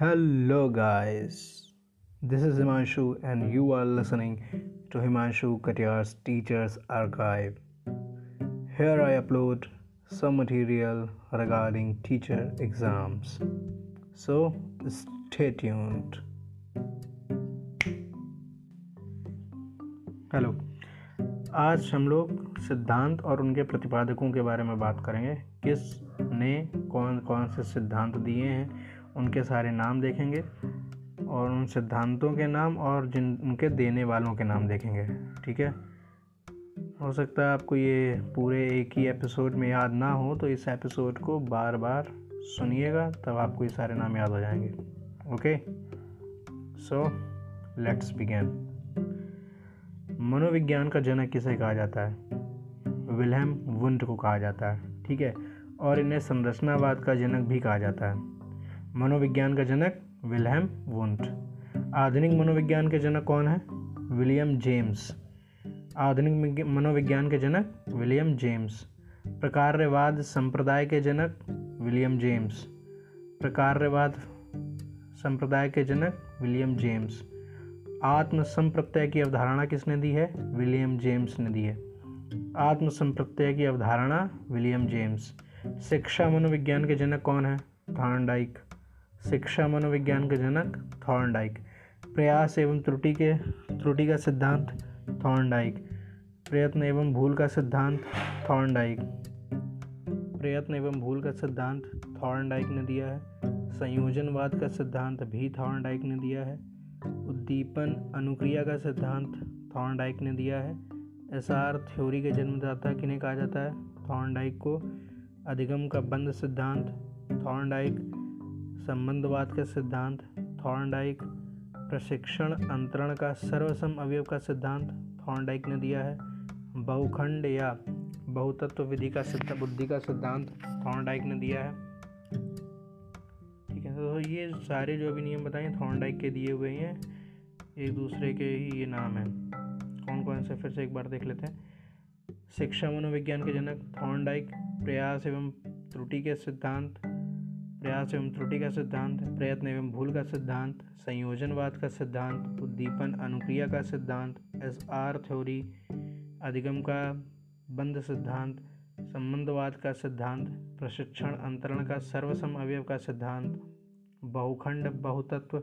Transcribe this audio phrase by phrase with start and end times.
[0.00, 1.36] Hello guys
[2.24, 4.36] this is Himanshu and you are listening
[4.92, 7.56] to Himanshu Katiyar teachers archive
[8.78, 9.64] here I upload
[10.12, 13.38] some material regarding teacher exams
[14.16, 14.54] so
[14.88, 16.16] stay tuned
[20.34, 20.58] hello
[21.54, 27.18] आज हम लोग सिद्धांत और उनके प्रतिपादकों के बारे में बात करेंगे। किस ने कौन
[27.18, 28.95] कौन से सिद्धांत दिए हैं?
[29.16, 30.44] उनके सारे नाम देखेंगे
[31.28, 35.06] और उन सिद्धांतों के नाम और जिन, उनके देने वालों के नाम देखेंगे,
[35.44, 35.74] ठीक है?
[37.00, 40.68] हो सकता है आपको ये पूरे एक ही एपिसोड में याद ना हो तो इस
[40.68, 44.74] एपिसोड को बार बार सुनिएगा, तब आपको ये सारे नाम याद हो जाएँगे,
[45.32, 45.56] ओके?
[46.80, 47.02] सो
[47.82, 48.62] लेट्स बिगेन
[50.20, 52.16] मनोविज्ञान का जनक किसे कहा जाता है?
[53.16, 55.34] विलहम वुंट को कहा जाता है, ठीक है?
[55.80, 58.35] और इन्हें संरचनावाद का जनक भी कहा जाता है।
[58.96, 61.26] मनोविज्ञान का जनक विलहम वुंट।
[61.94, 63.60] आधुनिक मनोविज्ञान के जनक कौन है?
[64.16, 65.24] William James.
[65.98, 68.86] आधुनिक मनोविज्ञान के जनक विलियम जेम्स।
[69.26, 71.38] प्रकारवाद संप्रदाय के जनक
[71.80, 72.66] विलियम जेम्स।
[73.40, 74.14] प्रकार्यवाद
[75.14, 77.22] संप्रदाय के जनक विलियम जेम्स।
[78.04, 80.32] आत्म संप्रत्यय की अवधारणा किसने दी है?
[80.36, 81.74] विलियम जेम्स ने दी है।
[82.56, 85.34] आत्म संप्रत्यय की अवधारणा विलियम जेम्स।
[85.82, 87.56] शिक्षा मनोविज्ञान के जनक कौन है?
[87.98, 88.58] थॉर्नडाइक।
[89.30, 91.58] शिक्षा, मनोविज्ञान के जनक थॉर्नडाइक
[92.14, 93.34] प्रयास एवं त्रुटि के,
[93.76, 94.84] त्रुटि का सिद्धांत
[95.24, 95.90] थॉर्नडाइक
[96.50, 98.00] प्रयत्न एवं भूल का सिद्धांत
[98.50, 99.00] थॉर्नडाइक
[100.40, 101.82] प्रयत्न एवं भूल का सिद्धांत
[102.22, 103.20] थॉर्नडाइक ने दिया है।
[103.70, 106.54] संयोजनवाद का सिद्धांत भी थॉर्नडाइक ने दिया है।
[107.28, 109.32] उद्दीपन, अनुक्रिया का सिद्धांत
[109.76, 110.78] थॉर्नडाइक ने दिया है।
[111.34, 113.72] एस आर थ्योरी के जन्मदाता किन्हें कहा जाता है?
[113.88, 114.82] थॉर्नडाइक को
[115.46, 116.86] अधिगम का बंद सिद्धांत
[117.46, 118.12] थॉर्नडाइक
[118.86, 120.22] संबंधवाद का सिद्धांत,
[120.64, 121.22] थॉर्नडाइक
[121.76, 124.90] प्रशिक्षण अंतरण का सर्वसम अवयव का सिद्धांत
[125.28, 126.18] थॉर्नडाइक ने दिया है।
[126.84, 127.78] बहुखंड या
[128.28, 130.50] बहुतत्व विधि का सिद्ध, बुद्धि का सिद्धांत
[130.86, 131.72] थॉर्नडाइक ने दिया है।
[133.68, 137.00] ठीक है तो ये सारे जो भी नियम बताए थॉर्नडाइक के दिए हुए हैं,
[137.78, 139.24] एक दूसरे के ही ये नाम है।
[140.06, 141.58] कौन कौन से, फिर से एक बार देख लेते हैं।
[142.58, 144.50] शिक्षा मनोविज्ञान के जनक, थॉर्नडाइक
[144.84, 145.50] प्रयास एवं
[145.92, 146.98] त्रुटि के सिद्धांत
[147.82, 153.66] प्रयास एवं त्रुटि का सिद्धांत, प्रयत्न एवं भूल का सिद्धांत, संयोजनवाद का सिद्धांत, उद्दीपन, अनुक्रिया
[153.66, 155.72] का सिद्धांत एस आर थ्योरी,
[156.42, 157.12] अधिगम का
[157.70, 158.60] बंद सिद्धांत,
[159.00, 160.48] संबंधवाद का सिद्धांत,
[160.78, 163.62] प्रशिक्षण, अंतरण का सर्वसम अवयव का सिद्धांत,
[164.24, 165.62] बहुखंड, बहुतत्व,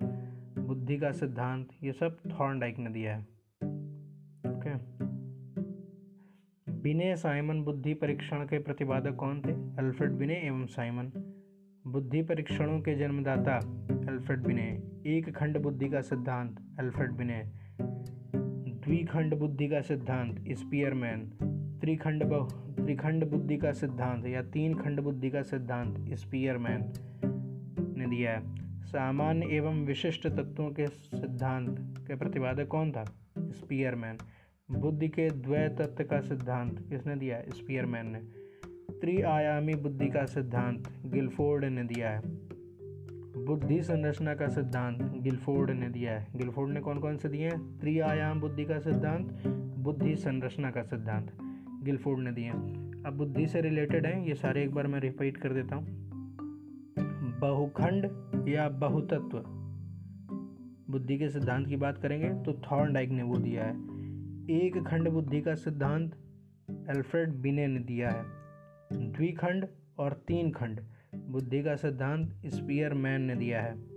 [0.61, 3.21] बुद्धि का सिद्धांत, ये सब थॉर्नडाइक ने दिया है।
[4.51, 5.03] ओके।
[6.73, 9.51] बिने साइमन बुद्धि परीक्षण के प्रतिपादक कौन थे?
[9.51, 11.32] अल्फ्रेड बिने एवं साइमन।
[11.93, 13.55] बुद्धि परीक्षणों के जन्मदाता
[14.11, 17.43] अल्फ्रेड बिने, एक खंड बुद्धि का सिद्धांत अल्फ्रेड बिने,
[18.69, 21.19] द्विखंड बुद्धि का सिद्धांत स्पीयरमैन,
[21.81, 22.23] त्रिखंड
[22.85, 26.93] त्रिखंड बुद्धि का सिद्धांत या तीन खंड बुद्धि का सिद्धांत स्पीयरमैन
[27.97, 28.41] ने दिया है।
[28.81, 31.75] सामान्य एवं विशिष्ट तत्वों के सिद्धांत
[32.07, 33.03] के प्रतिपादक कौन था?
[33.39, 34.17] स्पीयरमैन।
[34.71, 37.41] बुद्धि के द्वै तत्व का सिद्धांत किसने दिया?
[37.41, 38.42] स्पीयरमैन ने।
[39.03, 42.21] त्रिआयामी बुद्धि का सिद्धांत गिलफोर्ड ने दिया है।
[43.45, 47.79] बुद्धि संरचना का सिद्धांत गिलफोर्ड ने दिया है। गिलफोर्ड ने कौन कौन से दिए हैं?
[47.79, 49.47] त्रिआयाम बुद्धि का सिद्धांत,
[49.77, 51.31] बुद्धि संरचना का सिद्धांत
[51.83, 55.53] गिलफोर्ड ने दिए अब बुद्धि से रिलेटेड है, ये सारे एक बार मैं रिपीट कर
[55.53, 55.85] देता हूँ।
[57.39, 58.05] बहुखंड
[58.47, 59.43] या बहुतत्व।
[60.89, 63.75] बुद्धि के सिद्धांत की बात करेंगे तो थॉर्नडाइक ने वो दिया है।
[64.49, 66.15] एक खंड बुद्धि का सिद्धांत
[66.89, 68.42] एल्फ्रेड बिने ने दिया है।
[68.93, 69.67] द्विखंड
[69.97, 70.81] और तीन खंड
[71.15, 73.93] बुद्धि का सिद्धांत स्पीयर मैन ने दिया है।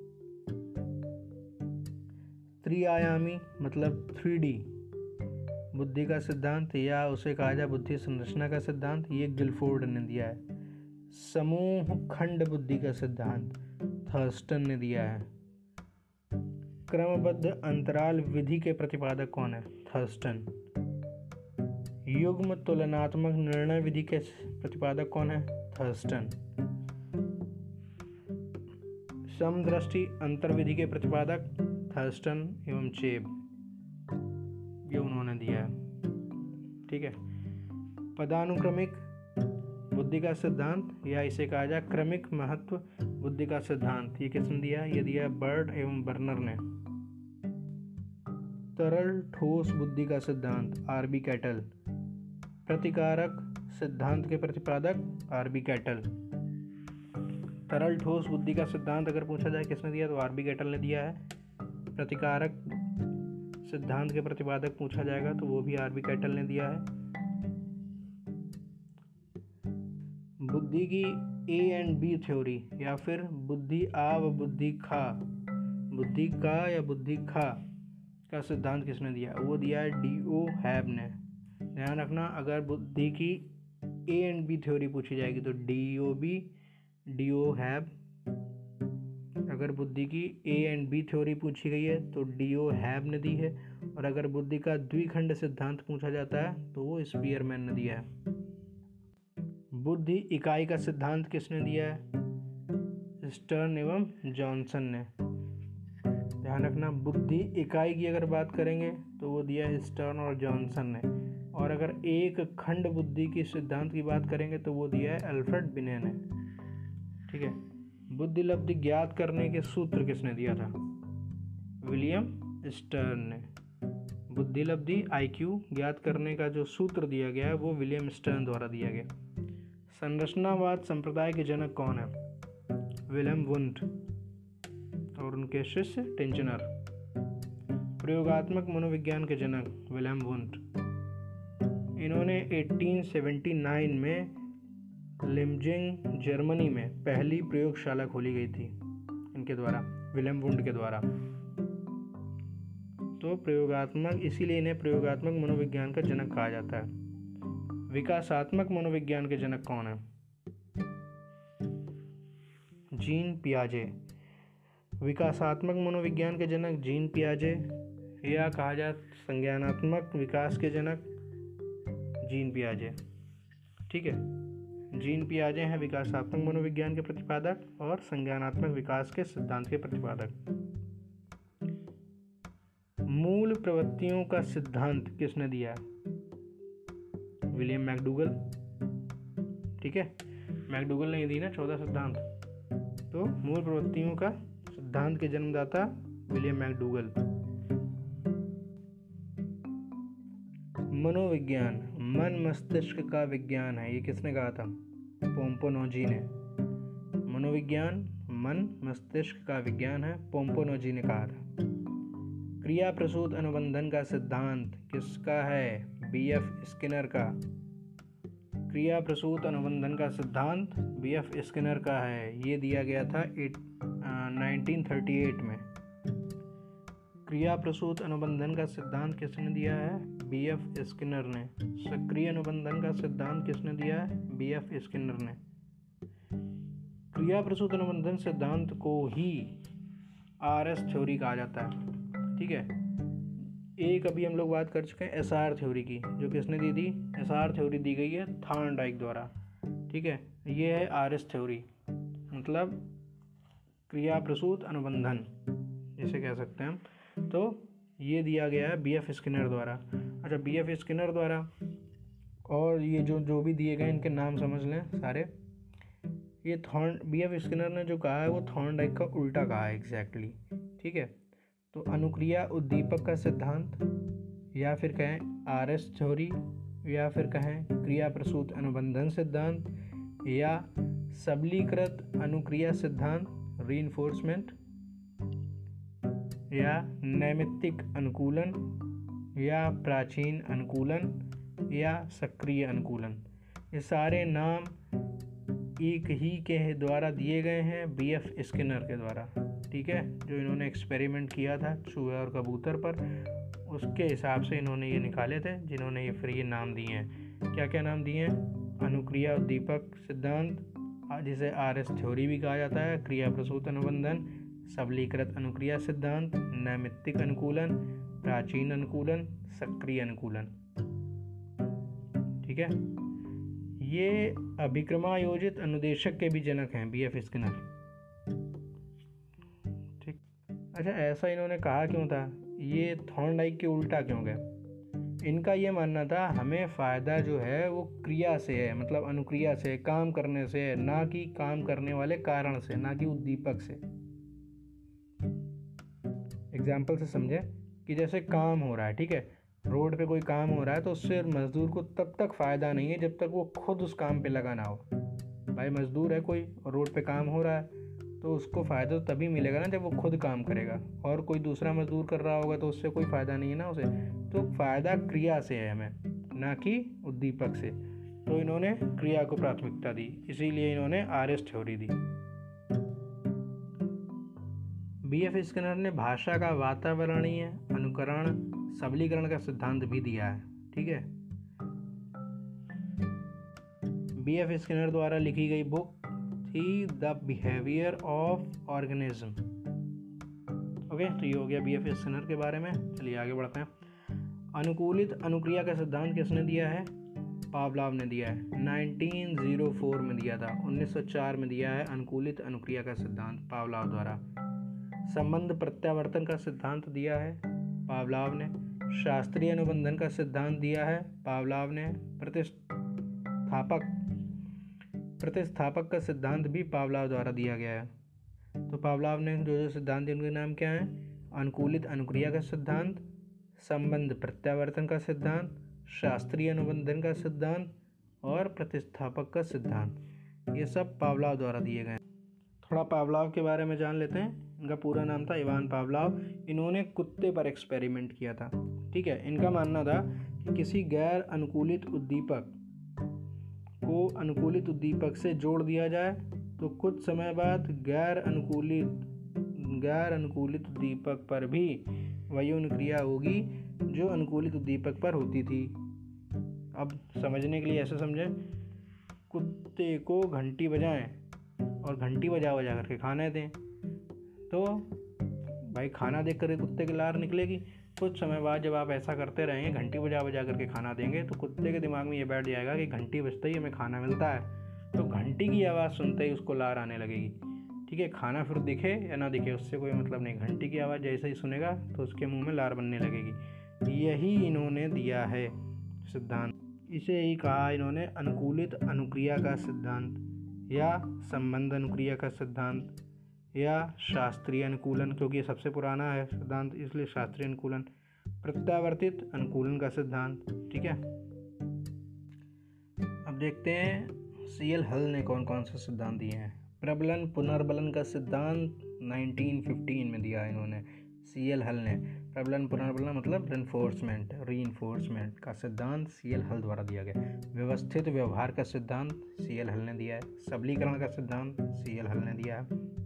[2.63, 4.65] त्रिआयामी मतलब थ्री डी
[5.77, 10.27] बुद्धि का सिद्धांत या उसे कहा जाए बुद्धि संरचना का सिद्धांत, ये गिलफोर्ड ने दिया
[10.27, 10.39] है।
[11.11, 13.53] समूह खंड बुद्धि का सिद्धांत,
[14.09, 15.25] थर्स्टन ने दिया है।
[16.91, 19.63] क्रमबद्ध अंतराल विधि के प्रतिपादक कौन है?
[19.63, 20.63] थर्स्टन।
[22.09, 24.19] युग्म तुलनात्मक निर्णय विधि के
[24.67, 25.47] प्रतिपादक कौन है?
[25.73, 26.29] थर्स्टन।
[29.39, 31.41] समदृष्टि अंतर विधि के प्रतिपादक
[31.97, 33.23] थर्स्टन एवं चेब।
[34.93, 35.69] ये उन्होंने दिया है।
[36.87, 37.13] ठीक है।
[38.15, 38.91] पदानुक्रमिक
[39.95, 44.85] बुद्धि का सिद्धांत या इसे कहा जाए क्रमिक महत्व बुद्धि का सिद्धांत। ये किसने दिया
[44.85, 46.57] ये दिया बर्ड एवं बर्नर ने।
[48.75, 51.65] तरल ठोस बुद्धि का सिद्धांत आरबी कैटल।
[52.67, 53.46] प्रतिकारक
[53.77, 55.99] सिद्धांत के प्रतिपादक आरबी कैटल।
[57.71, 61.03] तरल ठोस बुद्धि का सिद्धांत अगर पूछा जाए किसने दिया तो आरबी कैटल ने दिया
[61.03, 61.29] है।
[61.97, 62.53] प्रतिकारक
[63.71, 66.77] सिद्धांत के प्रतिपादक पूछा जाएगा तो वो भी आरबी कैटल ने दिया है।
[70.47, 71.03] बुद्धि की
[71.53, 75.03] ए एंड बी थ्योरी या फिर बुद्धि आ व बुद्धि खा।
[75.97, 77.49] बुद्धि का या बुद्धि खा
[78.31, 79.35] का सिद्धांत किसने दिया?
[79.41, 81.07] वो दिया है डी ओ हैब ने
[81.65, 83.31] ध्यान रखना, अगर बुद्धि की
[84.11, 86.39] ए एंड बी थ्योरी पूछी जाएगी तो D O B
[87.07, 87.91] D O Hebb
[89.51, 93.19] अगर बुद्धि की ए एंड बी थ्योरी पूछी गई है तो डी ओ हैब ने
[93.19, 93.51] दी है।
[93.99, 98.05] और अगर बुद्धि का द्विखंड सिद्धांत पूछा जाता है तो वो स्पीयरमैन ने दिया है।
[99.83, 101.97] बुद्धि इकाई का सिद्धांत किसने दिया है?
[103.31, 105.05] स्टर्न एवं जॉनसन ने।
[106.43, 110.87] ध्यान रखना, बुद्धि इकाई की अगर बात करेंगे तो वो दिया है स्टर्न और जॉनसन
[110.87, 111.16] ने।
[111.57, 115.65] और अगर एक खंड बुद्धि की सिद्धांत की बात करेंगे तो वो दिया है अल्फ्रेड
[115.65, 116.11] बिने ने।
[117.33, 117.53] ठीक है?
[118.17, 120.73] बुद्धि लब्धि ज्ञात करने के सूत्र किसने दिया था?
[121.91, 123.45] विलियम स्टर्न ने।
[124.35, 128.67] बुद्धि लब्धि आईक्यू ज्ञात करने का जो सूत्र दिया गया है, वो विलियम स्टर्न द्वारा
[128.67, 129.17] दिया गया।
[129.91, 132.07] संरचनावाद संप्रदाय के जनक कौन है?
[133.11, 133.79] विलियम वुंट
[135.19, 136.85] और उनके शिष्य टेंचनर
[138.05, 140.86] प्रयोगात्मक मनोविज्ञान के जनक विलियम वुंट।
[141.99, 144.47] इन्होंने 1879 में
[145.25, 148.65] लिमजिंग, जर्मनी में पहली प्रयोगशाला खोली गई थी,
[149.37, 151.01] इनके द्वारा, विलियम वुंड के द्वारा।
[153.17, 156.85] तो प्रयोगात्मक, इसीलिए इन्हें प्रयोगात्मक मनोविज्ञान का जनक कहा जाता है।
[157.93, 159.97] विकासात्मक मनोविज्ञान के जनक कौन है?
[162.99, 163.93] जीन पियाजे।
[165.03, 167.53] विकासात्मक मनोविज्ञान के जनक जीन पियाजे,
[168.33, 171.13] या कहा जाए संज्ञानात्मक विकास के जनक
[172.29, 172.91] जीन पियाजे।
[173.91, 174.13] ठीक है?
[174.99, 180.31] जीन पियाजे हैं विकासात्मक मनोविज्ञान के प्रतिपादक और संज्ञानात्मक विकास के सिद्धांत के प्रतिपादक।
[183.01, 185.75] मूल प्रवृत्तियों का सिद्धांत किसने दिया?
[187.49, 188.29] William McDougall.
[189.83, 190.17] ठीक है?
[190.71, 192.17] मैकडूगल ने दी ना चौदह सिद्धांत।
[193.13, 194.31] तो मूल प्रवृत्तियों का
[194.69, 196.03] सिद्धांत के जन्मदाता
[196.33, 197.13] विलियम मैकडूगल।
[200.93, 204.65] मनोविज्ञान मन मस्तिष्क का विज्ञान है, ये किसने कहा था?
[205.25, 206.19] पोम्पोनोजी ने
[207.29, 211.57] मनोविज्ञान, मन मस्तिष्क का विज्ञान है पोम्पोनोजी ने कहा था।
[212.63, 215.87] क्रिया प्रसूत अनुबंधन का सिद्धांत किसका है?
[216.13, 217.41] बी एफ़ स्किनर का।
[218.71, 223.53] क्रिया प्रसूत अनुबंधन का सिद्धांत बी एफ़ स्किनर का है, ये दिया गया था एट
[224.39, 225.59] नाइनटीन थर्टी एट में।
[227.29, 230.16] क्रिया प्रसूत अनुबंधन का सिद्धांत किसने दिया है?
[230.31, 234.37] बी एफ़ स्किनर ने। सक्रिय अनुबंधन का सिद्धांत किसने दिया है?
[234.37, 235.35] बी एफ़ स्किनर ने।
[237.15, 239.63] क्रिया प्रसूत अनुबंधन सिद्धांत को ही
[240.43, 241.71] आर एस थ्योरी कहा जाता है।
[242.39, 242.65] ठीक है?
[243.79, 246.73] एक अभी हम लोग बात कर चुके हैं एस आर थ्योरी की, जो किसने दी
[246.73, 247.13] थी?
[247.23, 249.31] एस आर थ्योरी दी गई है थान डाइक द्वारा।
[249.93, 250.21] ठीक है?
[250.47, 251.65] ये है आर एस थ्योरी
[252.33, 252.93] मतलब
[253.91, 255.19] क्रिया प्रसूत अनुबंधन,
[255.97, 257.66] जिसे कह सकते हैं हम। तो
[258.01, 259.73] ये दिया गया है बी एफ़ स्किनर द्वारा।
[260.25, 261.39] अच्छा बी एफ़ स्किनर द्वारा
[262.51, 265.21] और ये जो जो भी दिए गए इनके नाम समझ लें सारे।
[266.47, 269.67] ये थॉर्न बी एफ़ स्किनर ने जो कहा है, वो थॉर्न डाइक का उल्टा कहा
[269.67, 270.29] है एग्जैक्टली
[270.83, 271.15] ठीक है?
[271.75, 273.73] तो अनुक्रिया उद्दीपक का सिद्धांत,
[274.57, 276.31] या फिर कहें आर एस थ्योरी
[276.97, 279.65] या फिर कहें क्रिया प्रसूत अनुबंधन सिद्धांत,
[280.27, 280.69] या
[281.15, 283.27] सबलीकृत अनुक्रिया सिद्धांत
[283.61, 283.89] री
[286.57, 288.53] या नैमित्तिक अनुकूलन,
[289.39, 291.33] या प्राचीन अनुकूलन,
[291.73, 293.23] या सक्रिय अनुकूलन।
[293.75, 294.65] ये सारे नाम
[295.83, 299.29] एक ही के द्वारा दिए गए हैं बी एफ़ स्किनर के द्वारा।
[299.73, 300.19] ठीक है?
[300.19, 303.25] जो इन्होंने एक्सपेरिमेंट किया था, चूहे और कबूतर पर,
[303.69, 307.83] उसके हिसाब से इन्होंने ये निकाले थे, जिन्होंने ये फ्री नाम दिए हैं। क्या क्या
[307.83, 308.35] नाम दिए हैं?
[308.79, 310.59] अनुक्रिया उद्दीपक सिद्धांत,
[311.25, 317.17] जिसे आर एस थ्योरी भी कहा जाता है, क्रिया प्रसूत अनुबंधन सबलीकृत अनुक्रिया सिद्धांत, नैमित्तिक
[317.17, 317.69] अनुकूलन,
[318.23, 320.45] प्राचीन अनुकूलन, सक्रिय अनुकूलन।
[322.47, 322.97] ठीक है?
[323.87, 327.49] ये अभिक्रमायोजित अनुदेशक के भी जनक हैं बी एफ़ स्किनर
[330.05, 330.17] ठीक?
[330.77, 332.33] अच्छा ऐसा इन्होंने कहा क्यों था?
[332.61, 334.37] ये थॉर्नडाइक के उल्टा क्यों गए?
[335.29, 339.77] इनका ये मानना था, हमें फ़ायदा जो है, वो क्रिया से है मतलब अनुक्रिया से,
[339.77, 344.06] काम करने से, ना कि काम करने वाले कारण से, ना कि उद्दीपक से।
[346.67, 347.41] एग्ज़ाम्पल से समझें
[347.87, 349.19] कि जैसे काम हो रहा है, ठीक है?
[349.65, 352.91] रोड पे कोई काम हो रहा है तो उससे मज़दूर को तब तक फ़ायदा नहीं
[352.91, 354.77] है जब तक वो खुद उस काम पे लगा ना हो।
[355.49, 357.63] भाई मजदूर है कोई और रोड पे काम हो रहा है
[358.21, 361.73] तो उसको फ़ायदा तो तभी मिलेगा ना जब वो खुद काम करेगा। और कोई दूसरा
[361.73, 363.85] मजदूर कर रहा होगा तो उससे कोई फ़ायदा नहीं है ना उसे।
[364.33, 365.91] तो फ़ायदा क्रिया से है हमें,
[366.35, 367.71] ना कि उद्दीपक से।
[368.27, 371.89] तो इन्होंने क्रिया को प्राथमिकता दी, इसीलिए इन्होंने आर एस थ्योरी दी।
[375.07, 378.25] बी एफ़ स्किनर ने भाषा का वातावरणीय अनुकरण,
[378.75, 380.41] सबलीकरण का सिद्धांत भी दिया है,
[380.75, 381.05] ठीक है?
[384.25, 385.95] बी एफ़ स्किनर द्वारा लिखी गई बुक
[386.49, 389.31] थी the behaviour of organism
[390.95, 393.69] okay तो ये हो गया बी एफ़ स्किनर के बारे में। चलिए आगे बढ़ते हैं।
[394.55, 396.85] अनुकूलित अनुक्रिया का सिद्धांत किसने दिया है?
[397.51, 402.95] पावलाव ने दिया है। 1904 में दिया था। 1904 में दिया है अनुकूलित अनुक्रिया का
[402.95, 404.21] सिद्धांत पावलाव द्वारा।
[405.07, 407.41] संबंध प्रत्यावर्तन का सिद्धांत दिया है।
[407.87, 408.67] पावलाव ने
[409.05, 413.81] शास्त्रीय अनुबंधन का सिद्धांत दिया है। पावलाव ने प्रतिष्ठापक
[415.21, 417.87] प्रतिस्थापक का सिद्धांत भी पावलाव द्वारा दिया गया है।
[418.71, 421.07] तो पावलाव ने जो जो सिद्धांत उनके नाम क्या हैं?
[421.31, 423.01] अनुकूलित अनुक्रिया का सिद्धांत,
[423.59, 425.59] संबंध प्रत्यावर्तन का सिद्धांत,
[425.89, 427.75] शास्त्रीय अनुबंधन का सिद्धांत
[428.25, 429.99] और प्रतिस्थापक का सिद्धांत।
[430.57, 431.97] ये सब पावलाव द्वारा दिए गए
[432.63, 436.83] थोड़ा पावलाव के बारे में जान लेते हैं। इनका पूरा नाम था इवान पावलाव। इन्होंने
[436.83, 438.49] कुत्ते पर एक्सपेरिमेंट किया था।
[438.93, 440.01] ठीक है, इनका मानना था
[440.45, 442.53] कि किसी गैर अनुकूलित उद्दीपक
[443.85, 446.13] को अनुकूलित उद्दीपक से जोड़ दिया जाए
[446.61, 448.87] तो कुछ समय बाद गैर अनुकूलित
[449.81, 451.85] गैर अनुकूलित उद्दीपक पर भी
[452.29, 453.41] वही अनुक्रिया होगी,
[453.83, 455.67] जो अनुकूलित उद्दीपक पर होती थी।
[456.77, 458.33] अब समझने के लिए ऐसे समझें,
[459.31, 461.05] कुत्ते को घंटी बजाएँ
[461.83, 463.49] और घंटी बजा बजा करके खाने दें।
[464.53, 464.63] तो
[465.75, 467.57] भाई खाना देख कर कुत्ते की लार निकलेगी।
[468.01, 471.39] कुछ समय बाद जब आप ऐसा करते रहेंगे, घंटी बजा बजा करके खाना देंगे तो
[471.39, 474.41] कुत्ते के दिमाग में ये बैठ जाएगा कि घंटी बजते ही हमें खाना मिलता है।
[474.93, 477.29] तो घंटी की आवाज़ सुनते ही उसको लार आने लगेगी।
[477.91, 481.03] ठीक है, खाना फिर दिखे या ना दिखे, उससे कोई मतलब नहीं। घंटी की आवाज़
[481.03, 485.49] जैसे ही सुनेगा तो उसके मुँह में लार बनने लगेगी। यही इन्होंने दिया है
[486.05, 486.55] सिद्धांत।
[486.91, 490.17] इसे ही कहा इन्होंने, अनुकूलित अनुक्रिया का सिद्धांत
[490.73, 492.97] या संबंध अनुक्रिया का सिद्धांत।
[493.57, 497.85] या शास्त्रीय अनुकूलन, क्योंकि ये सबसे पुराना है सिद्धांत, इसलिए शास्त्रीय अनुकूलन।
[498.29, 500.93] प्रत्यावर्तित अनुकूलन का सिद्धांत, ठीक है?
[503.27, 504.09] अब देखते हैं
[504.49, 510.11] सी एल हल ने कौन कौन से सिद्धांत दिए हैं। प्रबलन, पुनर्बलन का सिद्धांत 1915
[510.11, 510.85] में दिया इन्होंने
[511.25, 511.95] सी एल हल ने।
[512.35, 518.09] प्रबलन, पुनर्बलन मतलब रेनफोर्समेंट री इन्फोर्समेंट का सिद्धांत सी एल हल द्वारा दिया गया। व्यवस्थित
[518.09, 522.19] व्यवहार का सिद्धांत सी एल हल ने दिया है। सबलीकरण का सिद्धांत सी एल हल
[522.19, 523.06] ने दिया है।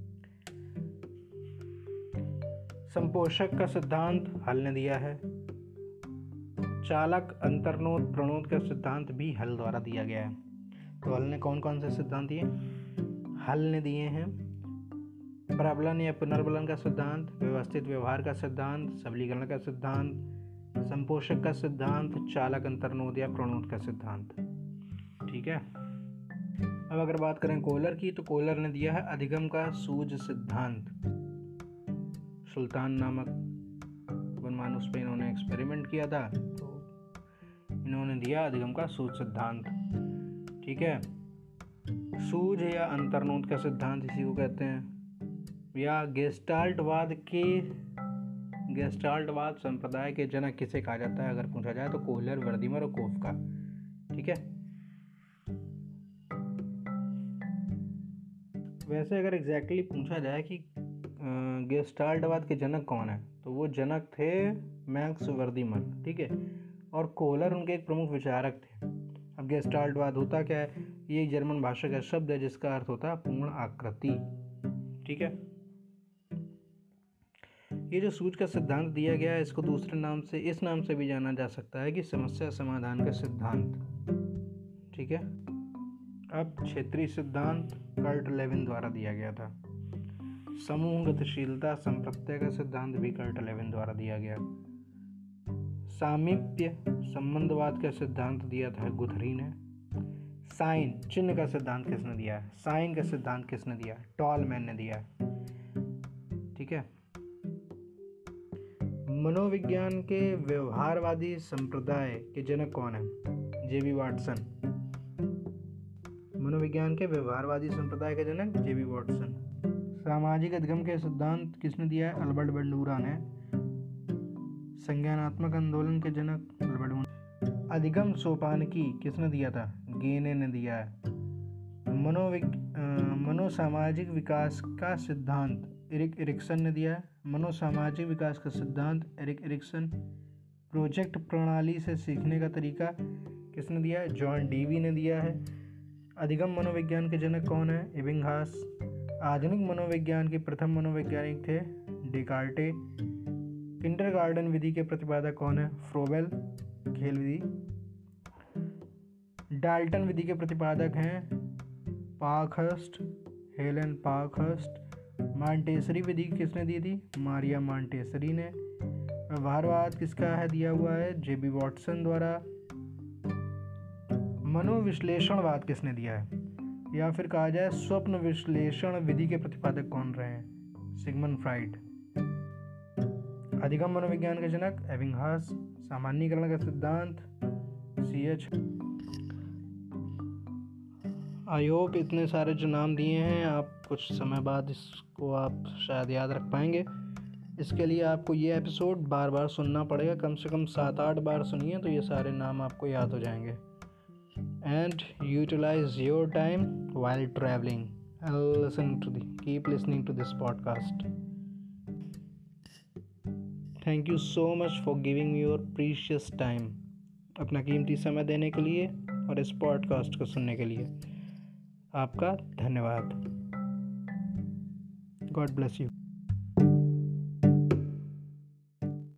[2.91, 5.17] संपोषक का सिद्धांत हल ने दिया है।
[6.83, 10.35] चालक, अंतर्नोद, प्रणोद का सिद्धांत भी हल द्वारा दिया गया है।
[11.01, 12.41] तो हल ने कौन कौन से सिद्धांत दिए?
[13.43, 14.51] हल ने दिए हैं
[15.51, 20.13] प्रबलन या पुनर्बलन का सिद्धांत, व्यवस्थित व्यवहार का सिद्धांत, सबलीकरण का सिद्धांत,
[20.87, 24.29] संपोषक का सिद्धांत, चालक, अंतर्नोद या प्रणोद का सिद्धांत।
[25.31, 25.59] ठीक है?
[26.91, 30.87] अब अगर बात करें कोलर की तो कोलर ने दिया है अधिगम का सूज सिद्धांत।
[32.55, 33.27] सुल्तान नामक
[34.77, 36.67] उस पर इन्होंने एक्सपेरिमेंट किया था तो
[37.73, 39.65] इन्होंने दिया अधिगम का सूझ सिद्धांत।
[40.65, 41.01] ठीक है?
[42.31, 44.81] सूझ या अंतर्नोद का सिद्धांत इसी को कहते हैं।
[45.77, 47.61] या गेस्टाल्टवाद के
[48.75, 51.31] गेस्टाल्टवाद संप्रदाय के जनक किसे कहा जाता है?
[51.31, 53.33] अगर पूछा जाए तो कोहलर, वर्दिमर और कोफ का।
[54.17, 54.61] ठीक है?
[58.91, 60.65] वैसे अगर एग्जैक्टली exactly पूछा जाए कि
[61.69, 63.21] गेस्टाल्टवाद के जनक कौन है?
[63.45, 64.53] तो वो जनक थे
[64.93, 66.29] मैक्स वर्दीमन ठीक है?
[66.93, 68.87] और कोहलर उनके एक प्रमुख विचारक थे।
[69.39, 70.71] अब गेस्टाल्टवाद होता क्या है?
[71.11, 74.09] ये जर्मन भाषा का शब्द है, जिसका अर्थ होता है पूर्ण आकृति,
[75.07, 75.51] ठीक है?
[77.93, 80.95] ये जो सूच का सिद्धांत दिया गया है, इसको दूसरे नाम से, इस नाम से
[80.95, 83.75] भी जाना जा सकता है कि समस्या समाधान का सिद्धांत,
[84.95, 85.19] ठीक है?
[86.41, 89.63] अब क्षेत्रीय सिद्धांत कर्ट लेविन द्वारा दिया गया था।
[90.69, 94.37] समूह गतिशीलता संप्रत्यय का सिद्धांत भी कर्ट लेविन द्वारा दिया गया।
[95.89, 99.53] सामीप्य संबंधवाद का सिद्धांत दिया था गुथरी ने।
[100.47, 102.39] साइन, चिन्ह का सिद्धांत किसने दिया?
[102.39, 103.95] है साइन का सिद्धांत किसने दिया?
[103.95, 105.03] है टॉलमैन ने दिया।
[106.59, 106.81] ठीक है?
[109.23, 113.07] मनोविज्ञान के व्यवहारवादी संप्रदाय के जनक कौन है?
[113.69, 114.61] जेबी वाटसन
[116.37, 119.50] मनोविज्ञान के व्यवहारवादी संप्रदाय के जनक जेबी वाटसन
[120.01, 122.23] सामाजिक अधिगम के सिद्धांत किसने दिया है?
[122.23, 123.15] अल्बर्ट बंडूरा ने।
[124.81, 129.85] संज्ञानात्मक आंदोलन के जनक अल्बर्ट अधिगम सोपान की किसने दिया था?
[129.89, 130.95] गेने ने दिया है।
[132.05, 132.45] मनोविग
[133.27, 139.87] मनोसामाजिक विकास का सिद्धांत एरिक एरिक्सन ने दिया है। मनोसामाजिक विकास का सिद्धांत एरिक एरिक्सन
[140.73, 142.97] प्रोजेक्ट प्रणाली से सीखने का तरीका
[143.55, 144.09] किसने दिया है?
[144.09, 145.45] जॉन डीवी ने दिया है।
[146.19, 147.93] अधिगम मनोविज्ञान के जनक कौन है?
[147.97, 148.67] इबिंगहास
[149.23, 151.59] आधुनिक मनोविज्ञान के प्रथम मनोवैज्ञानिक थे
[152.11, 152.73] डिकार्टे।
[153.83, 155.69] किंडर गार्डन विधि के प्रतिपादक कौन है?
[155.69, 156.25] फ्रोबेल
[156.95, 157.67] खेल विधि।
[159.57, 161.31] डाल्टन विधि के प्रतिपादक हैं
[162.21, 163.03] पार्कहर्स्ट
[163.61, 164.97] हेलन पार्कहर्स्ट
[165.37, 167.03] मांटेसरी विधि किसने दी थी?
[167.19, 168.51] मारिया मांटेसरी ने।
[169.35, 170.49] व्यवहारवाद किसका है?
[170.49, 172.39] दिया हुआ है जेबी वॉटसन द्वारा।
[174.45, 176.40] मनोविश्लेषणवाद किसने दिया है?
[176.95, 180.61] या फिर कहा जाए स्वप्न विश्लेषण विधि के प्रतिपादक कौन रहे हैं?
[180.97, 181.77] Sigmund Freud.
[183.63, 185.49] अधिगम मनोविज्ञान के जनक एविंगहास
[185.81, 187.17] सामान्यकरण का सिद्धांत,
[188.07, 188.49] सी एच।
[191.49, 196.11] आई होप इतने सारे जो नाम दिए हैं, आप कुछ समय बाद इसको आप शायद
[196.11, 196.85] याद रख पाएँगे।
[197.61, 201.43] इसके लिए आपको ये एपिसोड बार बार सुनना पड़ेगा, कम से कम सात आठ बार
[201.43, 203.51] सुनिए तो ये सारे नाम आपको याद हो जाएँगे।
[204.71, 207.91] And utilise your time while traveling
[208.23, 211.05] and listen to the keep listening to this podcast
[213.85, 216.69] thank you so much for giving me your precious time
[217.41, 218.87] अपना कीमती समय देने के लिए
[219.31, 220.85] और इस पॉडकास्ट को सुनने के लिए
[221.95, 223.15] आपका धन्यवाद
[225.33, 226.00] गॉड ब्लेस यू